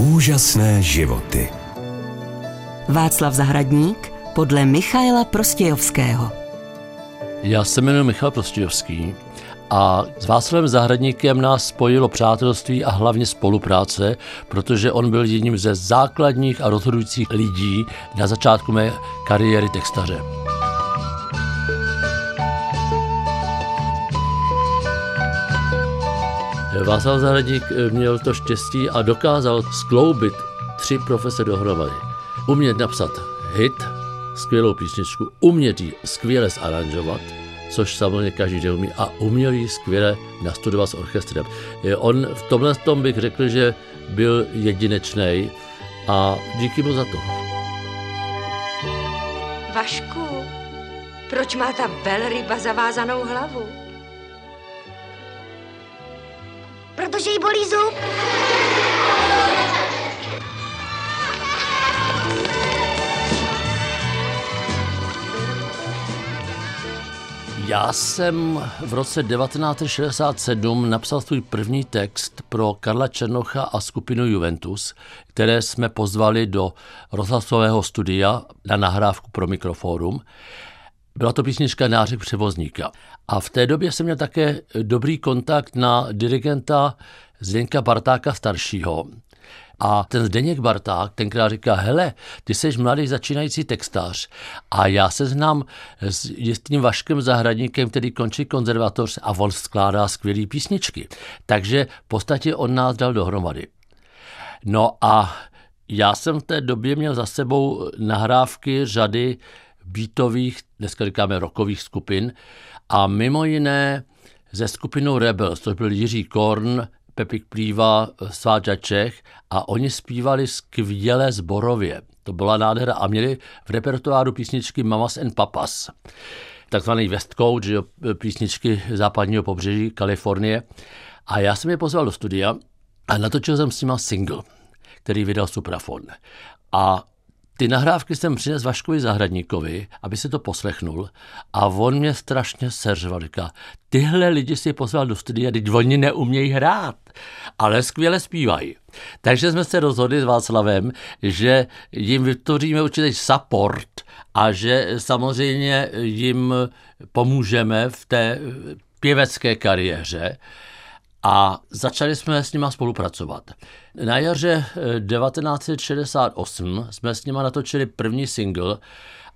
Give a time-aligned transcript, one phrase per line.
[0.00, 1.48] Úžasné životy.
[2.88, 6.32] Václav Zahradník podle Michaela Prostějovského.
[7.42, 9.14] Já se jmenuji Michal Prostějovský
[9.70, 14.16] a s Václavem Zahradníkem nás spojilo přátelství a hlavně spolupráce,
[14.48, 17.84] protože on byl jedním ze základních a rozhodujících lidí
[18.16, 18.92] na začátku mé
[19.26, 20.20] kariéry textaře.
[26.86, 30.34] Václav Zahradník měl to štěstí a dokázal skloubit
[30.76, 31.92] tři profese dohromady.
[32.48, 33.10] Umět napsat
[33.52, 33.72] hit,
[34.34, 37.20] skvělou písničku, umět ji skvěle zaranžovat,
[37.70, 41.44] což samozřejmě každý den umí, a uměl ji skvěle nastudovat s orchestrem.
[41.96, 43.74] On v tomhle tom bych řekl, že
[44.08, 45.50] byl jedinečný
[46.08, 47.18] a díky mu za to.
[49.74, 50.44] Vašku,
[51.30, 53.79] proč má ta velryba zavázanou hlavu?
[57.10, 57.94] Protože jí bolí zub.
[67.66, 74.94] Já jsem v roce 1967 napsal svůj první text pro Karla Černocha a skupinu Juventus,
[75.26, 76.72] které jsme pozvali do
[77.12, 80.20] rozhlasového studia na nahrávku pro mikrofórum.
[81.16, 82.92] Byla to písnička Nářek převozníka.
[83.28, 86.96] A v té době jsem měl také dobrý kontakt na dirigenta
[87.40, 89.06] Zdenka Bartáka staršího,
[89.80, 94.28] a ten Zdeněk Barták tenkrát říká, hele, ty jsi mladý začínající textář
[94.70, 95.64] a já se znám
[96.00, 101.08] s jistým Vaškem Zahradníkem, který končí konzervatoř a on skládá skvělé písničky.
[101.46, 103.66] Takže v podstatě on nás dal dohromady.
[104.64, 105.36] No a
[105.88, 109.38] já jsem v té době měl za sebou nahrávky řady
[109.92, 112.32] beatových, dneska říkáme rokových skupin
[112.88, 114.04] a mimo jiné
[114.52, 121.32] ze skupinou Rebels, to byl Jiří Korn, Pepik Plýva, Sváďa Čech a oni zpívali skvěle
[121.32, 122.02] zborově.
[122.22, 125.90] To byla nádhera a měli v repertoáru písničky Mamas and Papas,
[126.68, 127.78] takzvaný West Coast, že
[128.18, 130.62] písničky západního pobřeží Kalifornie.
[131.26, 132.56] A já jsem je pozval do studia
[133.08, 134.42] a natočil jsem s nima single,
[135.02, 136.02] který vydal Suprafon.
[136.72, 137.04] A
[137.60, 141.08] ty nahrávky jsem přinesl Vaškovi Zahradníkovi, aby si to poslechnul
[141.52, 143.20] a on mě strašně seřval.
[143.20, 143.50] Říká,
[143.88, 146.96] tyhle lidi si pozval do studia, teď oni neumějí hrát,
[147.58, 148.76] ale skvěle zpívají.
[149.20, 153.88] Takže jsme se rozhodli s Václavem, že jim vytvoříme určitý support
[154.34, 156.54] a že samozřejmě jim
[157.12, 158.38] pomůžeme v té
[159.00, 160.38] pěvecké kariéře
[161.22, 163.50] a začali jsme s nima spolupracovat.
[164.04, 164.64] Na jaře
[165.08, 168.78] 1968 eh, jsme s nima natočili první single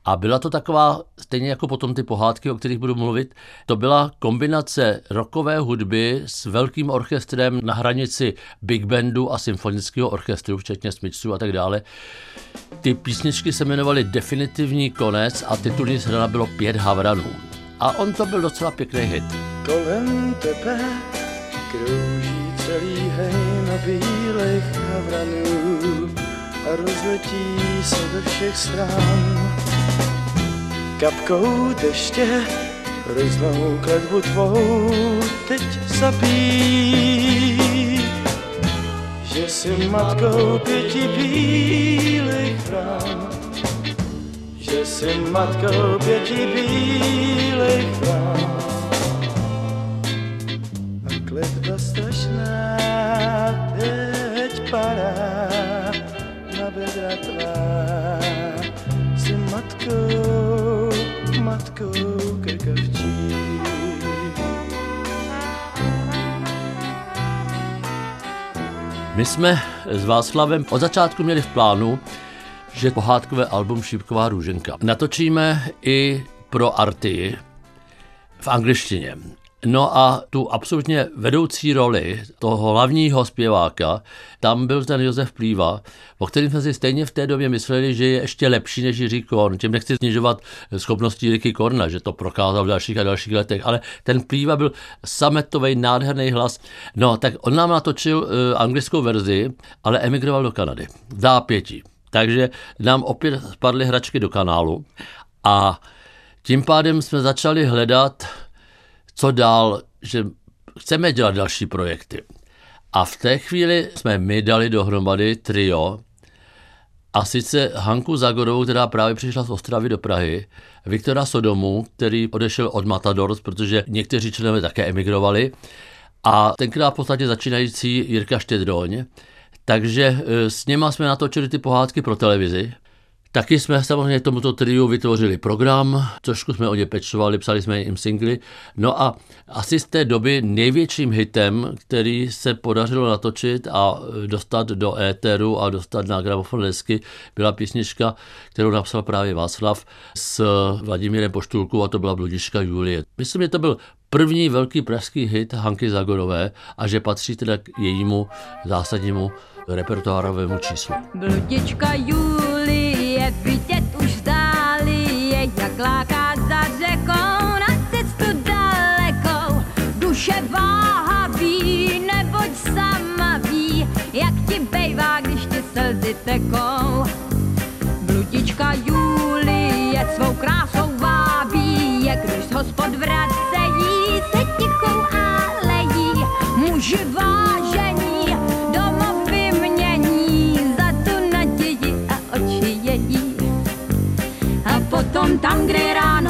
[0.04, 3.34] a byla to taková, stejně jako potom ty pohádky, o kterých budu mluvit,
[3.66, 10.56] to byla kombinace rockové hudby s velkým orchestrem na hranici big bandu a symfonického orchestru,
[10.56, 11.82] včetně smyčců a tak dále.
[12.80, 17.30] Ty písničky se jmenovaly Definitivní konec a titulní strana bylo Pět havranů.
[17.80, 19.24] A on to byl docela pěkný hit.
[19.66, 20.78] Kolem tebe
[21.74, 26.10] krouží celý hejn bílých havranů
[26.66, 29.54] a rozletí se ve všech stran.
[31.00, 32.42] Kapkou deště
[33.06, 34.90] hroznou kletbu tvou
[35.48, 37.60] teď zapí,
[39.24, 43.28] že jsi matkou pěti bílých vran,
[44.58, 48.73] že jsi matkou pěti bílých vran.
[51.76, 52.76] Strašná
[53.78, 55.50] teď padá
[56.58, 58.18] na bedra tvá.
[59.16, 60.90] Jsi matkou,
[61.40, 61.92] matkou
[62.40, 63.14] krkavčí.
[69.14, 71.98] My jsme s Václavem od začátku měli v plánu,
[72.72, 77.36] že pohádkové album Šípková růženka natočíme i pro Arty
[78.40, 79.16] v angličtině.
[79.66, 84.02] No a tu absolutně vedoucí roli toho hlavního zpěváka,
[84.41, 85.81] tam byl ten Josef Plýva,
[86.19, 89.22] o kterém jsme si stejně v té době mysleli, že je ještě lepší než Jiří
[89.22, 89.58] Korn.
[89.58, 90.43] Tím nechci snižovat
[90.76, 94.72] schopnosti Jiří Korna, že to prokázal v dalších a dalších letech, ale ten Plýva byl
[95.05, 96.58] sametový, nádherný hlas.
[96.96, 99.50] No, tak on nám natočil uh, anglickou verzi,
[99.84, 100.87] ale emigroval do Kanady.
[101.16, 101.82] V zápětí.
[102.11, 104.84] Takže nám opět spadly hračky do kanálu
[105.44, 105.81] a
[106.43, 108.26] tím pádem jsme začali hledat
[109.14, 110.25] co dál, že
[110.78, 112.22] chceme dělat další projekty.
[112.93, 115.99] A v té chvíli jsme my dali dohromady trio,
[117.12, 120.46] a sice Hanku Zagorovou, která právě přišla z Ostravy do Prahy,
[120.87, 125.52] Viktora Sodomu, který odešel od Matadors, protože někteří členové také emigrovali,
[126.25, 129.05] a tenkrát v podstatě začínající Jirka Štědroň,
[129.64, 132.72] Takže eh, s něma jsme natočili ty pohádky pro televizi.
[133.34, 137.96] Taky jsme samozřejmě tomuto triu vytvořili program, trošku jsme o ně pečovali, psali jsme jim
[137.96, 138.38] singly.
[138.76, 139.16] No a
[139.48, 145.70] asi z té doby největším hitem, který se podařilo natočit a dostat do éteru a
[145.70, 147.00] dostat na gramofon desky,
[147.36, 148.14] byla písnička,
[148.50, 149.84] kterou napsal právě Václav
[150.16, 150.44] s
[150.82, 153.04] Vladimírem Poštulkou a to byla Bludička Julie.
[153.19, 153.76] Myslím, že to byl
[154.10, 158.28] první velký pražský hit Hanky Zagorové a že patří teda k jejímu
[158.64, 159.32] zásadnímu
[159.69, 160.94] repertoárovému číslu.
[161.14, 162.83] Bludička Julie
[176.22, 176.40] slzy.
[178.02, 186.25] Bludička Julie svou krásou vábí, jak když hospod vracejí se tichou alejí.
[186.56, 188.37] Muži vážení
[188.72, 193.37] domov vymění za tu naději a oči její.
[194.64, 196.24] A potom tam, kde je ráno,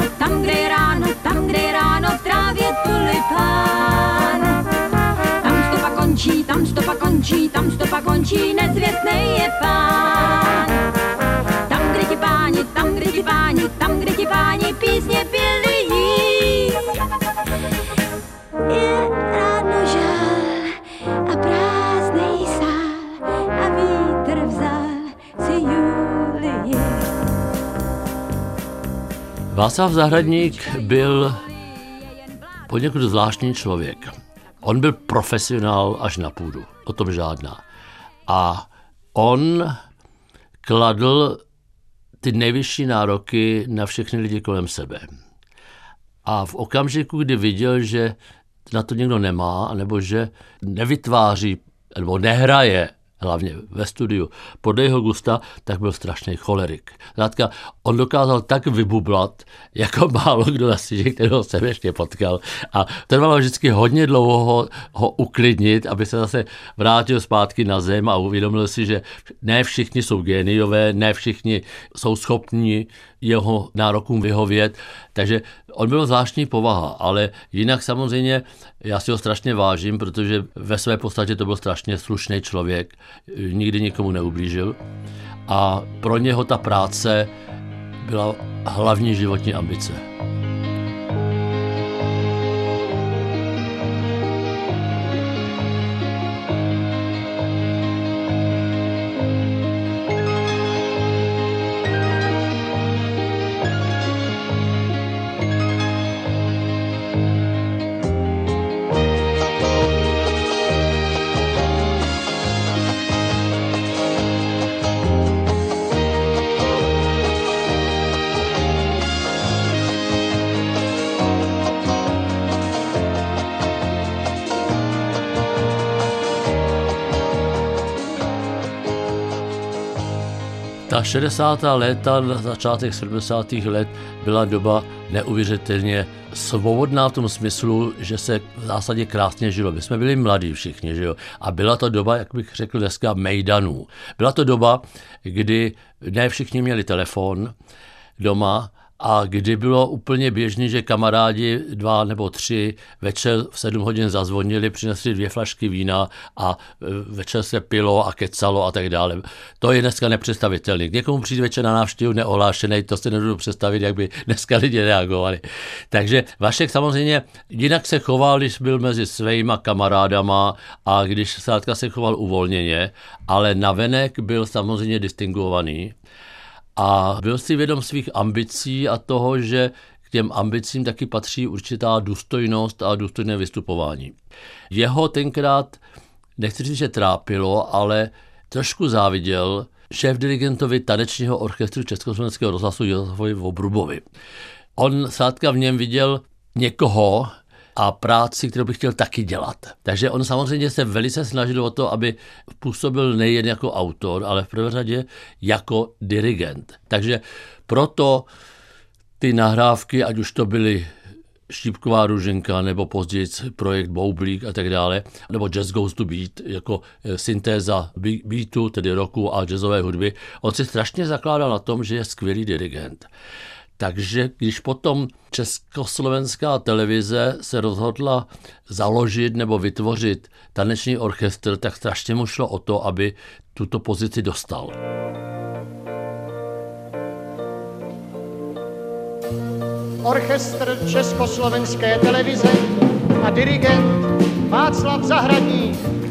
[7.95, 10.67] stopa končí, nezvěstnej je pán.
[11.69, 16.71] Tam, kde ti páni, tam, kde ti páni, tam, kde ti páni písně pili jí.
[18.69, 20.45] Je ráno žál
[21.07, 24.89] a prázdnej sál a vítr vzal
[25.45, 26.75] si Julii.
[29.53, 31.35] Václav Zahradník byl
[32.69, 33.97] poněkud zvláštní člověk.
[34.61, 37.65] On byl profesionál až na půdu, o tom žádná.
[38.27, 38.69] A
[39.13, 39.63] on
[40.61, 41.37] kladl
[42.19, 44.99] ty nejvyšší nároky na všechny lidi kolem sebe.
[46.23, 48.15] A v okamžiku, kdy viděl, že
[48.73, 50.29] na to někdo nemá, nebo že
[50.61, 51.57] nevytváří,
[51.97, 52.89] nebo nehraje
[53.19, 54.29] hlavně ve studiu,
[54.61, 56.91] podle jeho gusta, tak byl strašný cholerik.
[57.11, 57.49] Zkrátka,
[57.83, 59.43] on dokázal tak vybublat,
[59.75, 62.39] jako málo kdo na stěži, kterého jsem ještě potkal.
[62.73, 66.45] A trvalo vždycky hodně dlouho ho, ho uklidnit, aby se zase
[66.77, 69.01] vrátil zpátky na zem a uvědomil si, že
[69.41, 71.61] ne všichni jsou géniové, ne všichni
[71.95, 72.87] jsou schopni
[73.25, 74.77] jeho nárokům vyhovět.
[75.13, 75.41] Takže
[75.73, 78.43] on byl zvláštní povaha, ale jinak samozřejmě
[78.83, 82.93] já si ho strašně vážím, protože ve své podstatě to byl strašně slušný člověk,
[83.37, 84.75] nikdy nikomu neublížil
[85.47, 87.27] a pro něho ta práce
[88.09, 88.35] byla
[88.65, 90.14] hlavní životní ambice.
[130.95, 131.59] Ta 60.
[131.75, 133.51] léta, začátek 70.
[133.51, 133.87] let
[134.23, 139.71] byla doba neuvěřitelně svobodná v tom smyslu, že se v zásadě krásně žilo.
[139.71, 141.15] My jsme byli mladí všichni, že jo?
[141.41, 143.87] A byla to doba, jak bych řekl dneska, mejdanů.
[144.17, 144.81] Byla to doba,
[145.23, 145.73] kdy
[146.09, 147.53] ne všichni měli telefon
[148.19, 154.09] doma, a kdy bylo úplně běžné, že kamarádi dva nebo tři večer v sedm hodin
[154.09, 156.85] zazvonili, přinesli dvě flašky vína a e,
[157.15, 159.21] večer se pilo a kecalo a tak dále.
[159.59, 160.89] To je dneska nepředstavitelné.
[160.89, 164.81] K někomu přijde večer na návštěvu neohlášený, to si nedodu představit, jak by dneska lidi
[164.81, 165.39] reagovali.
[165.89, 171.89] Takže Vašek samozřejmě jinak se choval, když byl mezi svýma kamarádama a když zkrátka se
[171.89, 172.91] choval uvolněně,
[173.27, 175.93] ale navenek byl samozřejmě distinguovaný
[176.75, 181.99] a byl si vědom svých ambicí a toho, že k těm ambicím taky patří určitá
[181.99, 184.13] důstojnost a důstojné vystupování.
[184.69, 185.77] Jeho tenkrát,
[186.37, 188.09] nechci říct, že trápilo, ale
[188.49, 194.01] trošku záviděl šéf dirigentovi tanečního orchestru Československého rozhlasu Josefovi Vobrubovi.
[194.75, 196.21] On zkrátka v něm viděl
[196.55, 197.27] někoho,
[197.75, 199.57] a práci, kterou bych chtěl taky dělat.
[199.83, 202.15] Takže on samozřejmě se velice snažil o to, aby
[202.59, 205.05] působil nejen jako autor, ale v prvé řadě
[205.41, 206.73] jako dirigent.
[206.87, 207.21] Takže
[207.67, 208.25] proto
[209.19, 210.87] ty nahrávky, ať už to byly
[211.51, 216.81] Štípková ruženka, nebo později projekt Boublík a tak dále, nebo Jazz Goes to Beat, jako
[217.15, 217.91] syntéza
[218.25, 220.13] beatu, tedy roku a jazzové hudby.
[220.41, 223.05] On si strašně zakládal na tom, že je skvělý dirigent.
[223.77, 228.27] Takže když potom československá televize se rozhodla
[228.69, 233.13] založit nebo vytvořit taneční orchestr, tak strašně mu šlo o to, aby
[233.53, 234.69] tuto pozici dostal.
[240.03, 242.49] Orchestr Československé televize
[243.23, 244.05] a dirigent
[244.49, 246.04] Václav Zahradník.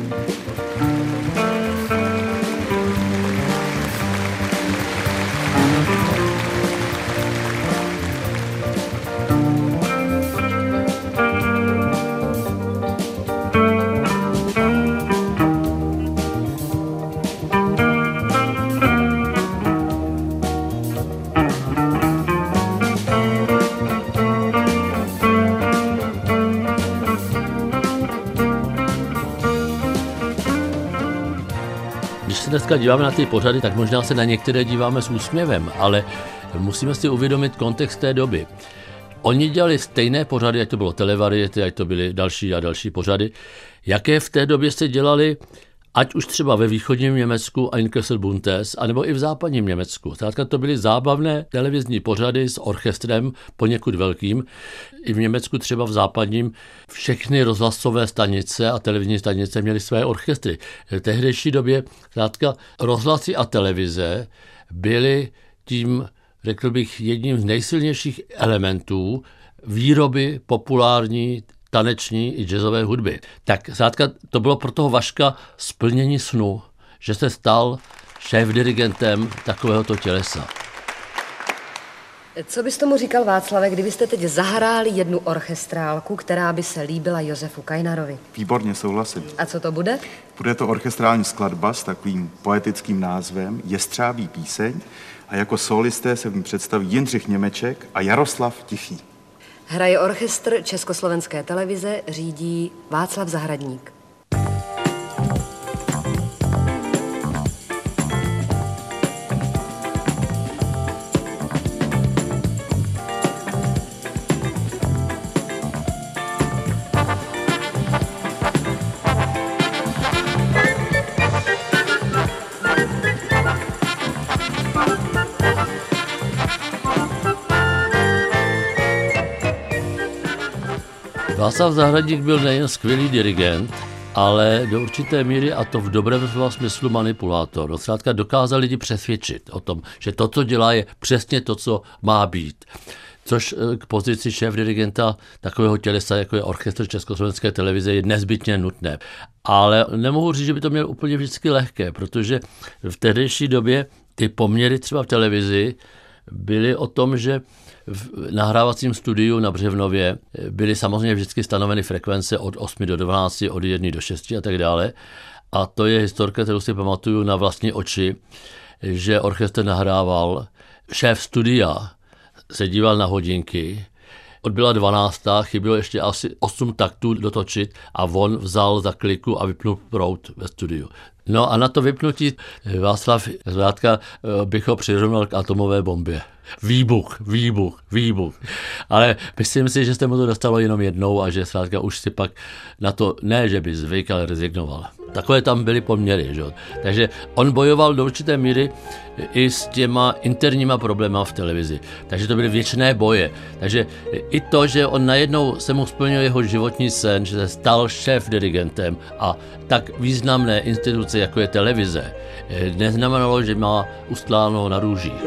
[32.25, 35.73] Když se dneska díváme na ty pořady, tak možná se na některé díváme s úsměvem,
[35.79, 36.05] ale
[36.59, 38.47] musíme si uvědomit kontext té doby.
[39.23, 43.31] Oni dělali stejné pořady, ať to bylo televariety, ať to byly další a další pořady,
[43.87, 45.37] jaké v té době se dělali
[45.95, 50.15] ať už třeba ve východním Německu Einkessel Buntes, anebo i v západním Německu.
[50.15, 54.45] Zkrátka to byly zábavné televizní pořady s orchestrem poněkud velkým.
[55.05, 56.53] I v Německu třeba v západním
[56.91, 60.59] všechny rozhlasové stanice a televizní stanice měly své orchestry.
[60.91, 64.27] V tehdejší době zkrátka rozhlasy a televize
[64.71, 65.33] byly
[65.65, 66.09] tím,
[66.45, 69.23] řekl bych, jedním z nejsilnějších elementů
[69.67, 71.43] výroby populární
[71.75, 73.21] taneční i jazzové hudby.
[73.45, 76.63] Tak zkrátka to bylo pro toho Vaška splnění snu,
[77.01, 77.79] že se stal
[78.21, 80.47] šéf-dirigentem takovéhoto tělesa.
[82.47, 87.63] Co bys tomu říkal, Václave, kdybyste teď zahráli jednu orchestrálku, která by se líbila Josefu
[87.63, 88.19] Kajnarovi?
[88.37, 89.23] Výborně, souhlasím.
[89.39, 89.99] A co to bude?
[90.39, 94.81] Bude to orchestrální skladba s takovým poetickým názvem Jestřábí píseň
[95.29, 99.14] a jako solisté se v ní představí Jindřich Němeček a Jaroslav Tichý.
[99.67, 103.93] Hraje orchestr Československé televize, řídí Václav Zahradník.
[131.45, 133.71] Václav Zahradník byl nejen skvělý dirigent,
[134.15, 137.71] ale do určité míry, a to v dobrém slova smyslu manipulátor.
[137.71, 141.83] No, zkrátka dokázal lidi přesvědčit o tom, že to, co dělá, je přesně to, co
[142.03, 142.65] má být.
[143.25, 148.59] Což eh, k pozici šéf dirigenta takového tělesa, jako je orchestr Československé televize, je nezbytně
[148.59, 148.99] nutné.
[149.45, 152.41] Ale nemohu říct, že by to měl úplně vždycky lehké, protože
[152.89, 155.75] v tehdejší době ty poměry třeba v televizi
[156.33, 157.41] byly o tom, že
[157.87, 160.19] v nahrávacím studiu na Břevnově
[160.51, 164.59] byly samozřejmě vždycky stanoveny frekvence od 8 do 12, od 1 do 6 a tak
[164.59, 164.93] dále.
[165.53, 168.17] A to je historka, kterou si pamatuju na vlastní oči,
[168.83, 170.47] že orchestr nahrával,
[170.93, 171.91] šéf studia
[172.53, 173.87] se díval na hodinky,
[174.43, 175.23] odbyla 12.
[175.43, 180.49] chybilo ještě asi 8 taktů dotočit a on vzal za kliku a vypnul prout ve
[180.49, 180.89] studiu.
[181.27, 182.33] No a na to vypnutí
[182.81, 184.01] Václav Zvrátka
[184.45, 186.21] bych ho přirovnal k atomové bombě.
[186.63, 188.35] Výbuch, výbuch, výbuch.
[188.89, 192.11] Ale myslím si, že jste mu to dostalo jenom jednou a že zkrátka už si
[192.11, 192.31] pak
[192.81, 194.87] na to, ne že by zvyk, ale rezignoval.
[195.15, 196.35] Takové tam byly poměry.
[196.35, 196.43] Že?
[196.83, 198.71] Takže on bojoval do určité míry
[199.33, 201.81] i s těma interníma problémy v televizi.
[202.07, 203.31] Takže to byly věčné boje.
[203.61, 203.87] Takže
[204.31, 208.29] i to, že on najednou se mu splnil jeho životní sen, že se stal šéf
[208.29, 209.37] dirigentem a
[209.67, 212.13] tak významné instituce, jako je televize,
[212.77, 215.23] neznamenalo, že má ustláno na růžích.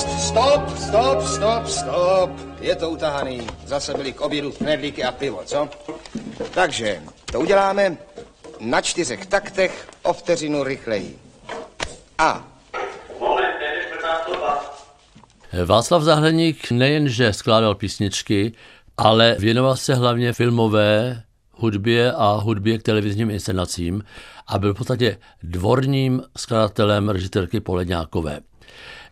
[0.00, 2.30] Dost, stop, stop, stop, stop.
[2.60, 3.46] Je to utahaný.
[3.66, 5.68] Zase byli k obědu knedlíky a pivo, co?
[6.54, 7.96] Takže to uděláme
[8.60, 11.18] na čtyřech taktech o vteřinu rychleji.
[12.18, 12.48] A
[15.64, 18.52] Václav Zahradník nejenže skládal písničky,
[18.96, 24.04] ale věnoval se hlavně filmové hudbě a hudbě k televizním inscenacím
[24.46, 28.40] a byl v podstatě dvorním skladatelem režitérky Poledňákové.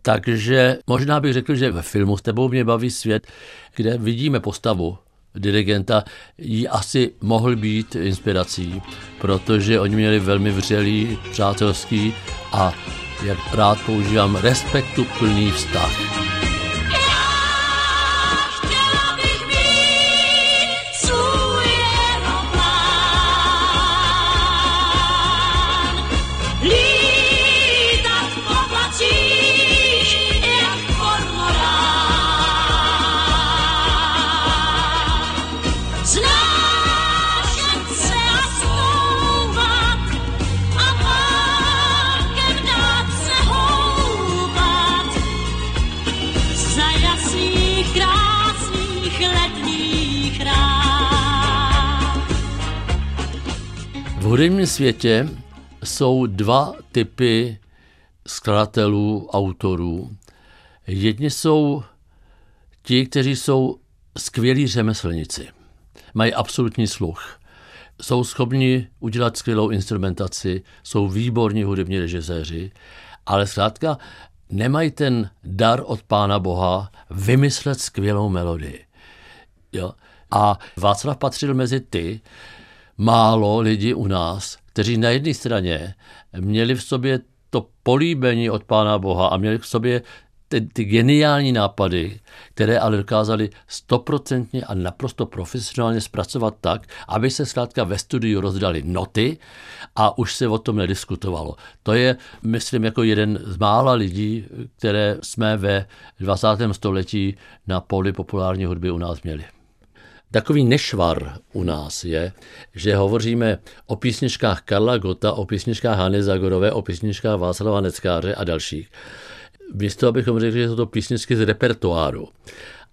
[0.01, 3.27] Takže možná bych řekl, že ve filmu S tebou mě baví svět,
[3.75, 4.97] kde vidíme postavu
[5.35, 6.03] dirigenta,
[6.37, 8.81] jí asi mohl být inspirací,
[9.21, 12.13] protože oni měli velmi vřelý, přátelský
[12.51, 12.73] a,
[13.25, 16.28] jak rád používám, respektu plný vztah.
[54.39, 55.29] Hudebním světě
[55.83, 57.59] jsou dva typy
[58.27, 60.15] skladatelů, autorů.
[60.87, 61.83] Jedni jsou
[62.83, 63.79] ti, kteří jsou
[64.17, 65.47] skvělí řemeslníci.
[66.13, 67.39] Mají absolutní sluch.
[68.01, 72.71] Jsou schopni udělat skvělou instrumentaci, jsou výborní hudební režiséři,
[73.25, 73.97] ale zkrátka
[74.49, 78.85] nemají ten dar od Pána Boha vymyslet skvělou melodii.
[79.71, 79.91] Jo?
[80.31, 82.21] A Václav patřil mezi ty,
[82.99, 85.95] málo lidí u nás, kteří na jedné straně
[86.39, 90.01] měli v sobě to políbení od Pána Boha a měli v sobě
[90.47, 92.19] ty, ty geniální nápady,
[92.53, 98.83] které ale dokázali stoprocentně a naprosto profesionálně zpracovat tak, aby se zkrátka ve studiu rozdali
[98.85, 99.37] noty
[99.95, 101.55] a už se o tom nediskutovalo.
[101.83, 104.45] To je, myslím, jako jeden z mála lidí,
[104.77, 105.85] které jsme ve
[106.19, 106.47] 20.
[106.71, 107.37] století
[107.67, 109.45] na poli populární hudby u nás měli.
[110.31, 112.31] Takový nešvar u nás je,
[112.75, 118.43] že hovoříme o písničkách Karla Gota, o písničkách Hany Zagorové, o písničkách Václava Neckáře a
[118.43, 118.89] dalších.
[119.73, 122.27] Místo, abychom řekli, že jsou to písničky z repertoáru.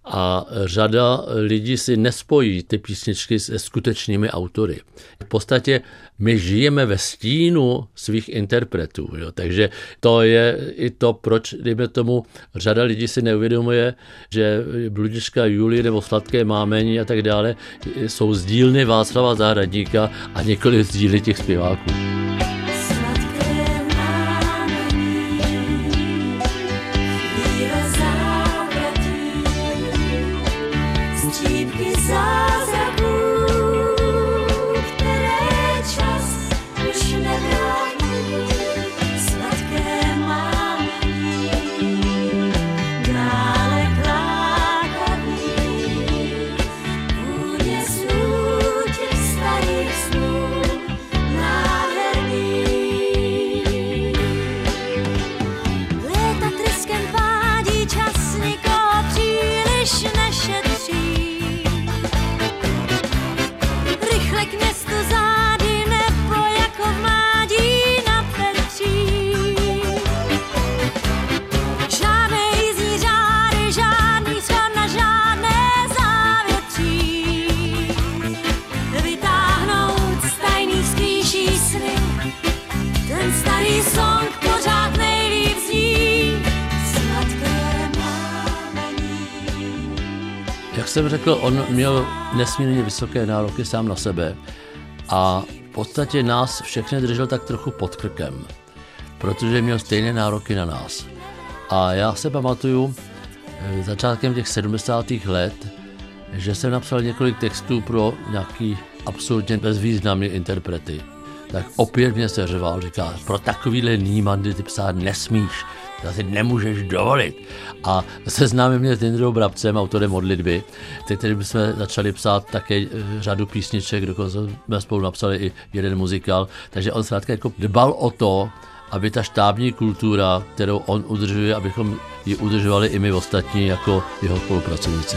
[0.07, 4.81] A řada lidí si nespojí ty písničky se skutečnými autory.
[5.23, 5.81] V podstatě
[6.19, 9.09] my žijeme ve stínu svých interpretů.
[9.19, 9.33] Jo.
[9.33, 9.71] Takže
[10.01, 13.95] to je i to, proč, dejme tomu, řada lidí si neuvědomuje,
[14.31, 17.57] že Bludička Julie nebo Sladké mámení a tak dále
[18.07, 21.91] jsou z dílny Václava Zahradníka a několik z díly těch zpěváků.
[90.97, 92.06] Jsem řekl, on měl
[92.37, 94.37] nesmírně vysoké nároky sám na sebe
[95.09, 98.45] a v podstatě nás všechny držel tak trochu pod krkem,
[99.19, 101.06] protože měl stejné nároky na nás.
[101.71, 102.95] A já se pamatuju
[103.61, 105.06] eh, začátkem těch 70.
[105.26, 105.69] let,
[106.32, 111.02] že jsem napsal několik textů pro nějaký absolutně bezvýznamný interprety.
[111.50, 115.65] Tak opět mě se řeval, říká, pro takovýhle nímandy ty psát nesmíš,
[116.06, 117.36] to si nemůžeš dovolit.
[117.84, 120.62] A seznámil mě s Jindrou Brabcem, autorem modlitby,
[121.16, 122.86] který jsme začali psát také eh,
[123.21, 128.10] řadu písniček, dokonce jsme spolu napsali i jeden muzikál, takže on zkrátka jako dbal o
[128.10, 128.49] to,
[128.90, 134.36] aby ta štábní kultura, kterou on udržuje, abychom ji udržovali i my ostatní jako jeho
[134.36, 135.16] spolupracovníci.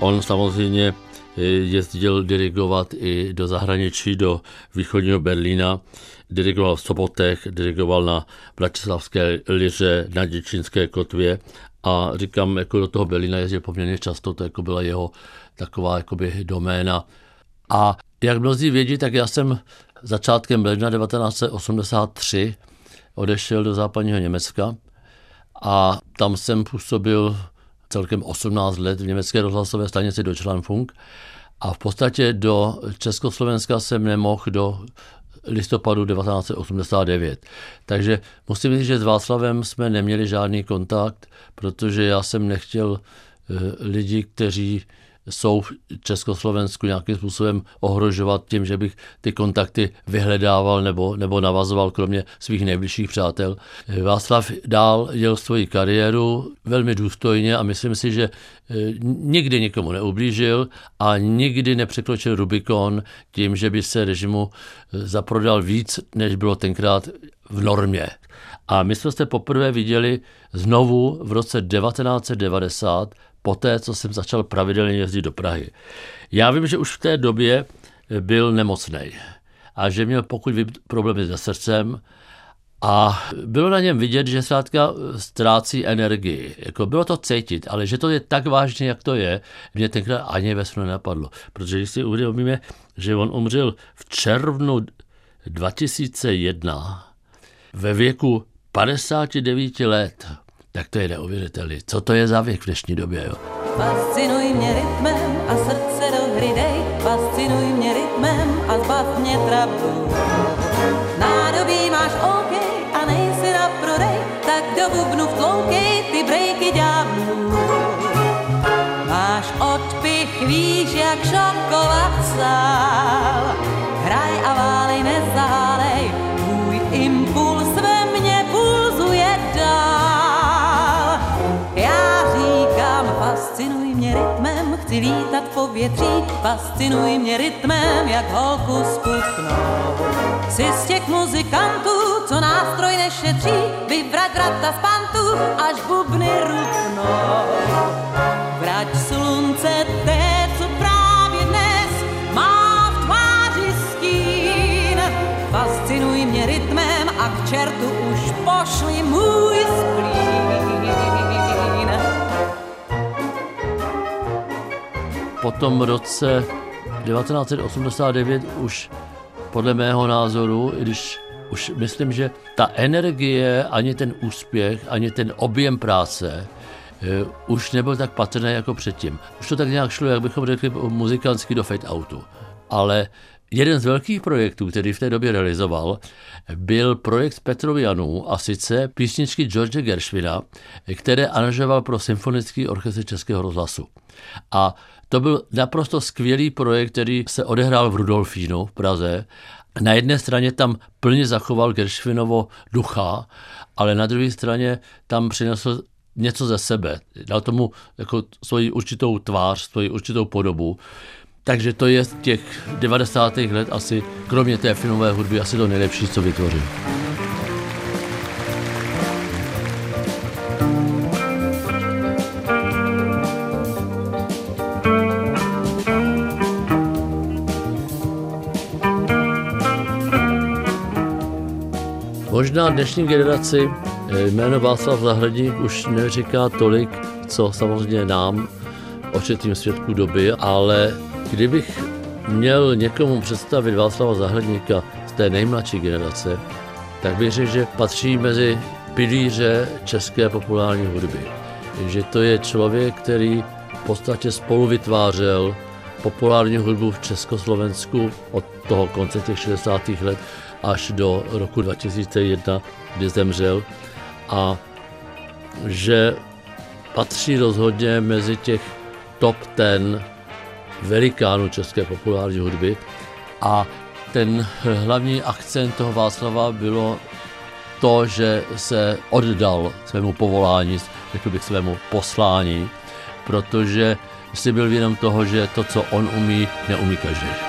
[0.00, 0.94] On samozřejmě
[1.36, 4.40] eh, jezdil dirigovat i do zahraničí, do
[4.74, 5.80] východního Berlína.
[6.30, 11.38] Dirigoval v Sobotech, dirigoval na Bratislavské liře, na Děčínské kotvě
[11.82, 15.10] a říkám, jako do toho Berlína jezdil poměrně často, to jako byla jeho
[15.56, 17.04] taková jakoby doména.
[17.68, 19.60] A jak mnozí vědí, tak já jsem
[20.02, 22.54] začátkem ledna 1983
[23.14, 24.74] odešel do západního Německa
[25.62, 27.36] a tam jsem působil
[27.88, 30.92] celkem 18 let v německé rozhlasové stanici Deutschlandfunk
[31.60, 34.86] a v podstatě do Československa jsem nemohl do
[35.44, 37.46] listopadu 1989.
[37.86, 43.54] Takže musím říct, že s Václavem jsme neměli žádný kontakt, protože já jsem nechtěl eh,
[43.80, 44.82] lidi, kteří
[45.30, 51.90] jsou v Československu nějakým způsobem ohrožovat tím, že bych ty kontakty vyhledával nebo, nebo navazoval
[51.90, 53.56] kromě svých nejbližších přátel.
[54.02, 58.30] Václav dál děl svoji kariéru velmi důstojně a myslím si, že
[58.70, 65.62] eh, nikdy nikomu neublížil a nikdy nepřekročil Rubikon tím, že by se režimu eh, zaprodal
[65.62, 67.08] víc, než bylo tenkrát
[67.50, 68.06] v normě.
[68.68, 70.20] A my jsme se poprvé viděli
[70.52, 75.70] znovu v roce 1990, poté, co jsem začal pravidelně jezdit do Prahy.
[76.32, 77.64] Já vím, že už v té době
[78.20, 79.10] byl nemocný
[79.76, 82.00] a že měl pokud ví problémy se srdcem
[82.82, 86.56] a bylo na něm vidět, že zkrátka ztrácí energii.
[86.58, 89.40] Jako bylo to cítit, ale že to je tak vážně, jak to je,
[89.74, 91.30] mě tenkrát ani ve snu nenapadlo.
[91.52, 92.60] Protože když si uvědomíme,
[92.96, 94.80] že on umřel v červnu
[95.46, 97.07] 2001
[97.78, 100.26] ve věku 59 let,
[100.72, 101.78] tak to je neuvěřitelné.
[101.86, 103.24] Co to je za věk v dnešní době?
[103.26, 103.34] Jo?
[103.76, 110.08] Fascinuj mě rytmem a srdce do hry dej, fascinuj mě rytmem a zbav mě trablu.
[135.78, 139.94] Povětří, fascinuj mě rytmem, jak holku sputnou.
[140.50, 143.50] Jsi z těch muzikantů, co nástroj nešetří,
[143.88, 147.44] vyvrať vrata z pantu, až bubny rupnou.
[148.60, 155.00] Vrať slunce té, co právě dnes má v tváři stín.
[155.50, 158.07] Fascinuj mě rytmem a k čertu
[165.60, 166.44] tom roce
[167.04, 168.90] 1989 už
[169.52, 175.32] podle mého názoru, i když už myslím, že ta energie, ani ten úspěch, ani ten
[175.36, 176.46] objem práce
[177.02, 177.06] eh,
[177.46, 179.18] už nebyl tak patrný jako předtím.
[179.40, 182.24] Už to tak nějak šlo, jak bychom řekli, muzikantsky do fade outu.
[182.70, 183.06] Ale
[183.50, 185.98] jeden z velkých projektů, který v té době realizoval,
[186.54, 190.42] byl projekt Petrovianů a sice písničky George Gershwina,
[190.94, 193.86] které aranžoval pro Symfonický orchestr Českého rozhlasu.
[194.52, 194.74] A
[195.08, 199.24] to byl naprosto skvělý projekt, který se odehrál v Rudolfínu v Praze.
[199.80, 203.26] Na jedné straně tam plně zachoval Gershwinovo ducha,
[203.76, 205.82] ale na druhé straně tam přinesl
[206.16, 207.00] něco ze sebe.
[207.26, 210.78] Dal tomu jako svoji určitou tvář, svoji určitou podobu.
[211.44, 212.40] Takže to je z těch
[212.78, 213.36] 90.
[213.36, 216.62] let asi, kromě té filmové hudby, asi to nejlepší, co vytvořil.
[232.30, 233.70] Možná dnešní generaci
[234.30, 236.90] jméno Václav Zahradník už neříká tolik,
[237.26, 238.48] co samozřejmě nám,
[239.12, 240.94] očetým svědků doby, ale
[241.30, 241.82] kdybych
[242.28, 246.38] měl někomu představit Václava Zahradníka z té nejmladší generace,
[247.02, 248.58] tak bych řekl, že patří mezi
[248.94, 251.18] pilíře české populární hudby.
[251.86, 255.56] Že to je člověk, který v podstatě spolu vytvářel
[256.02, 259.88] populární hudbu v Československu od toho konce těch 60.
[259.88, 260.18] let
[260.62, 262.62] až do roku 2001,
[262.96, 263.62] kdy zemřel
[264.28, 264.56] a
[265.66, 266.16] že
[266.94, 268.60] patří rozhodně mezi těch
[269.18, 270.04] top ten
[270.82, 272.76] velikánů české populární hudby
[273.40, 273.66] a
[274.12, 274.46] ten
[274.84, 276.96] hlavní akcent toho Václava bylo
[277.80, 280.78] to, že se oddal svému povolání,
[281.12, 282.70] řekl bych svému poslání,
[283.26, 283.96] protože
[284.34, 287.47] si byl vědom toho, že to, co on umí, neumí každý.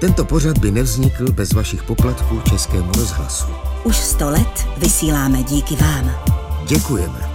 [0.00, 3.46] Tento pořad by nevznikl bez vašich poplatků Českému rozhlasu.
[3.84, 6.10] Už sto let vysíláme díky vám.
[6.66, 7.29] Děkujeme.